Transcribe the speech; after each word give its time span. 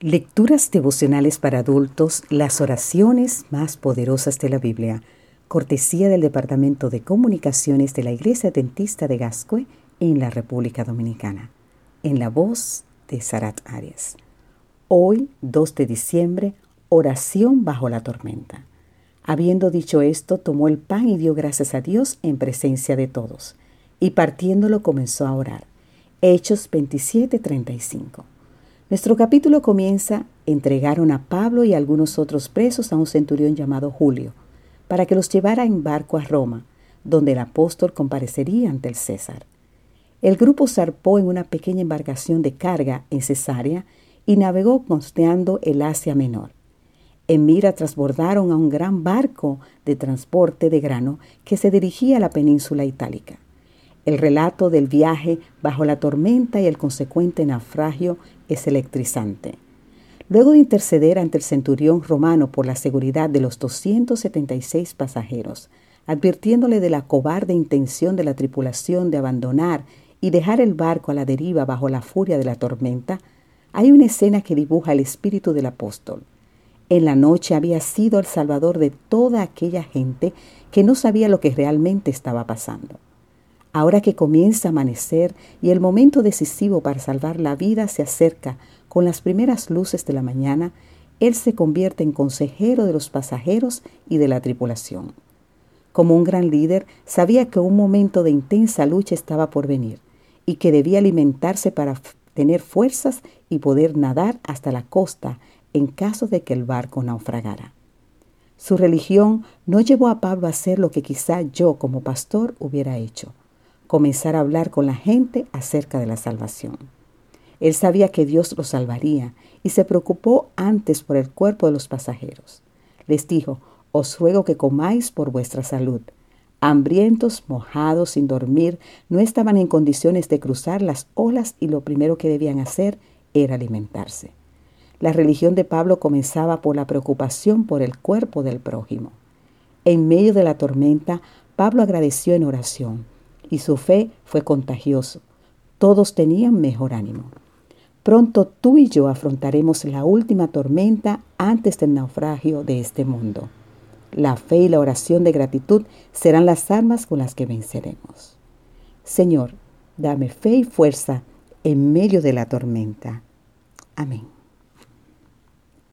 Lecturas 0.00 0.70
devocionales 0.70 1.40
para 1.40 1.58
adultos, 1.58 2.22
las 2.30 2.60
oraciones 2.60 3.46
más 3.50 3.76
poderosas 3.76 4.38
de 4.38 4.48
la 4.48 4.58
Biblia, 4.58 5.02
cortesía 5.48 6.08
del 6.08 6.20
Departamento 6.20 6.88
de 6.88 7.00
Comunicaciones 7.00 7.94
de 7.94 8.04
la 8.04 8.12
Iglesia 8.12 8.52
Dentista 8.52 9.08
de 9.08 9.16
Gascue 9.16 9.66
en 9.98 10.20
la 10.20 10.30
República 10.30 10.84
Dominicana, 10.84 11.50
en 12.04 12.20
la 12.20 12.30
voz 12.30 12.84
de 13.08 13.20
Sarat 13.20 13.60
Arias. 13.64 14.16
Hoy, 14.86 15.30
2 15.40 15.74
de 15.74 15.86
diciembre, 15.86 16.54
oración 16.90 17.64
bajo 17.64 17.88
la 17.88 18.04
tormenta. 18.04 18.66
Habiendo 19.24 19.72
dicho 19.72 20.00
esto, 20.00 20.38
tomó 20.38 20.68
el 20.68 20.78
pan 20.78 21.08
y 21.08 21.18
dio 21.18 21.34
gracias 21.34 21.74
a 21.74 21.80
Dios 21.80 22.20
en 22.22 22.38
presencia 22.38 22.94
de 22.94 23.08
todos, 23.08 23.56
y 23.98 24.10
partiéndolo 24.10 24.80
comenzó 24.80 25.26
a 25.26 25.32
orar. 25.32 25.66
Hechos 26.22 26.70
27:35. 26.70 28.37
Nuestro 28.90 29.16
capítulo 29.16 29.60
comienza, 29.60 30.24
entregaron 30.46 31.10
a 31.10 31.22
Pablo 31.28 31.62
y 31.62 31.74
algunos 31.74 32.18
otros 32.18 32.48
presos 32.48 32.90
a 32.90 32.96
un 32.96 33.06
centurión 33.06 33.54
llamado 33.54 33.90
Julio, 33.90 34.32
para 34.88 35.04
que 35.04 35.14
los 35.14 35.28
llevara 35.28 35.66
en 35.66 35.82
barco 35.82 36.16
a 36.16 36.22
Roma, 36.22 36.64
donde 37.04 37.32
el 37.32 37.38
apóstol 37.38 37.92
comparecería 37.92 38.70
ante 38.70 38.88
el 38.88 38.94
César. 38.94 39.44
El 40.22 40.36
grupo 40.36 40.66
zarpó 40.66 41.18
en 41.18 41.26
una 41.26 41.44
pequeña 41.44 41.82
embarcación 41.82 42.40
de 42.40 42.54
carga 42.54 43.04
en 43.10 43.20
Cesarea 43.20 43.84
y 44.24 44.38
navegó 44.38 44.82
costeando 44.84 45.60
el 45.62 45.82
Asia 45.82 46.14
Menor. 46.14 46.52
En 47.28 47.44
Mira 47.44 47.74
transbordaron 47.74 48.50
a 48.52 48.56
un 48.56 48.70
gran 48.70 49.04
barco 49.04 49.60
de 49.84 49.96
transporte 49.96 50.70
de 50.70 50.80
grano 50.80 51.18
que 51.44 51.58
se 51.58 51.70
dirigía 51.70 52.16
a 52.16 52.20
la 52.20 52.30
península 52.30 52.86
itálica. 52.86 53.38
El 54.08 54.16
relato 54.16 54.70
del 54.70 54.86
viaje 54.86 55.38
bajo 55.60 55.84
la 55.84 56.00
tormenta 56.00 56.62
y 56.62 56.66
el 56.66 56.78
consecuente 56.78 57.44
naufragio 57.44 58.16
es 58.48 58.66
electrizante. 58.66 59.56
Luego 60.30 60.52
de 60.52 60.58
interceder 60.60 61.18
ante 61.18 61.36
el 61.36 61.44
centurión 61.44 62.02
romano 62.02 62.50
por 62.50 62.64
la 62.64 62.74
seguridad 62.74 63.28
de 63.28 63.42
los 63.42 63.58
276 63.58 64.94
pasajeros, 64.94 65.68
advirtiéndole 66.06 66.80
de 66.80 66.88
la 66.88 67.02
cobarde 67.02 67.52
intención 67.52 68.16
de 68.16 68.24
la 68.24 68.32
tripulación 68.32 69.10
de 69.10 69.18
abandonar 69.18 69.84
y 70.22 70.30
dejar 70.30 70.62
el 70.62 70.72
barco 70.72 71.10
a 71.10 71.14
la 71.14 71.26
deriva 71.26 71.66
bajo 71.66 71.90
la 71.90 72.00
furia 72.00 72.38
de 72.38 72.46
la 72.46 72.54
tormenta, 72.54 73.20
hay 73.74 73.92
una 73.92 74.06
escena 74.06 74.40
que 74.40 74.54
dibuja 74.54 74.92
el 74.92 75.00
espíritu 75.00 75.52
del 75.52 75.66
apóstol. 75.66 76.22
En 76.88 77.04
la 77.04 77.14
noche 77.14 77.54
había 77.54 77.80
sido 77.80 78.18
el 78.18 78.24
salvador 78.24 78.78
de 78.78 78.88
toda 78.88 79.42
aquella 79.42 79.82
gente 79.82 80.32
que 80.70 80.82
no 80.82 80.94
sabía 80.94 81.28
lo 81.28 81.40
que 81.40 81.50
realmente 81.50 82.10
estaba 82.10 82.46
pasando. 82.46 82.98
Ahora 83.72 84.00
que 84.00 84.14
comienza 84.14 84.68
a 84.68 84.70
amanecer 84.70 85.34
y 85.60 85.70
el 85.70 85.80
momento 85.80 86.22
decisivo 86.22 86.80
para 86.80 87.00
salvar 87.00 87.38
la 87.38 87.54
vida 87.54 87.86
se 87.88 88.02
acerca 88.02 88.56
con 88.88 89.04
las 89.04 89.20
primeras 89.20 89.70
luces 89.70 90.04
de 90.06 90.14
la 90.14 90.22
mañana, 90.22 90.72
él 91.20 91.34
se 91.34 91.54
convierte 91.54 92.02
en 92.02 92.12
consejero 92.12 92.84
de 92.84 92.92
los 92.92 93.10
pasajeros 93.10 93.82
y 94.08 94.18
de 94.18 94.28
la 94.28 94.40
tripulación. 94.40 95.12
Como 95.92 96.16
un 96.16 96.24
gran 96.24 96.50
líder, 96.50 96.86
sabía 97.06 97.50
que 97.50 97.58
un 97.58 97.76
momento 97.76 98.22
de 98.22 98.30
intensa 98.30 98.86
lucha 98.86 99.14
estaba 99.14 99.50
por 99.50 99.66
venir 99.66 100.00
y 100.46 100.56
que 100.56 100.72
debía 100.72 101.00
alimentarse 101.00 101.72
para 101.72 102.00
tener 102.34 102.60
fuerzas 102.60 103.22
y 103.48 103.58
poder 103.58 103.96
nadar 103.96 104.38
hasta 104.44 104.72
la 104.72 104.84
costa 104.84 105.40
en 105.72 105.88
caso 105.88 106.26
de 106.28 106.42
que 106.42 106.54
el 106.54 106.64
barco 106.64 107.02
naufragara. 107.02 107.74
Su 108.56 108.76
religión 108.76 109.44
no 109.66 109.80
llevó 109.80 110.08
a 110.08 110.20
Pablo 110.20 110.46
a 110.46 110.50
hacer 110.50 110.78
lo 110.78 110.90
que 110.90 111.02
quizá 111.02 111.42
yo 111.42 111.74
como 111.74 112.00
pastor 112.00 112.54
hubiera 112.58 112.96
hecho, 112.96 113.32
comenzar 113.88 114.36
a 114.36 114.40
hablar 114.40 114.70
con 114.70 114.86
la 114.86 114.94
gente 114.94 115.46
acerca 115.50 115.98
de 115.98 116.06
la 116.06 116.16
salvación. 116.16 116.76
Él 117.58 117.74
sabía 117.74 118.10
que 118.10 118.26
Dios 118.26 118.54
lo 118.56 118.62
salvaría 118.62 119.34
y 119.64 119.70
se 119.70 119.84
preocupó 119.84 120.50
antes 120.54 121.02
por 121.02 121.16
el 121.16 121.30
cuerpo 121.30 121.66
de 121.66 121.72
los 121.72 121.88
pasajeros. 121.88 122.62
Les 123.08 123.26
dijo, 123.26 123.58
os 123.90 124.18
ruego 124.18 124.44
que 124.44 124.56
comáis 124.56 125.10
por 125.10 125.32
vuestra 125.32 125.64
salud. 125.64 126.02
Hambrientos, 126.60 127.44
mojados, 127.48 128.10
sin 128.10 128.28
dormir, 128.28 128.78
no 129.08 129.20
estaban 129.20 129.56
en 129.56 129.66
condiciones 129.66 130.28
de 130.28 130.38
cruzar 130.38 130.82
las 130.82 131.06
olas 131.14 131.54
y 131.58 131.68
lo 131.68 131.80
primero 131.80 132.18
que 132.18 132.28
debían 132.28 132.60
hacer 132.60 132.98
era 133.32 133.54
alimentarse. 133.54 134.32
La 135.00 135.12
religión 135.12 135.54
de 135.54 135.64
Pablo 135.64 135.98
comenzaba 135.98 136.60
por 136.60 136.76
la 136.76 136.86
preocupación 136.86 137.64
por 137.64 137.80
el 137.80 137.96
cuerpo 137.96 138.42
del 138.42 138.60
prójimo. 138.60 139.12
En 139.84 140.08
medio 140.08 140.34
de 140.34 140.44
la 140.44 140.58
tormenta, 140.58 141.22
Pablo 141.56 141.82
agradeció 141.82 142.34
en 142.34 142.44
oración 142.44 143.06
y 143.50 143.58
su 143.58 143.76
fe 143.76 144.10
fue 144.24 144.42
contagioso. 144.42 145.20
Todos 145.78 146.14
tenían 146.14 146.60
mejor 146.60 146.94
ánimo. 146.94 147.24
Pronto 148.02 148.46
tú 148.46 148.78
y 148.78 148.88
yo 148.88 149.08
afrontaremos 149.08 149.84
la 149.84 150.04
última 150.04 150.48
tormenta 150.48 151.20
antes 151.36 151.78
del 151.78 151.94
naufragio 151.94 152.64
de 152.64 152.80
este 152.80 153.04
mundo. 153.04 153.48
La 154.12 154.36
fe 154.36 154.56
y 154.56 154.68
la 154.68 154.80
oración 154.80 155.24
de 155.24 155.32
gratitud 155.32 155.84
serán 156.12 156.46
las 156.46 156.70
armas 156.70 157.06
con 157.06 157.18
las 157.18 157.34
que 157.34 157.46
venceremos. 157.46 158.36
Señor, 159.04 159.52
dame 159.96 160.28
fe 160.28 160.56
y 160.56 160.64
fuerza 160.64 161.22
en 161.64 161.92
medio 161.92 162.22
de 162.22 162.32
la 162.32 162.46
tormenta. 162.46 163.22
Amén. 163.94 164.37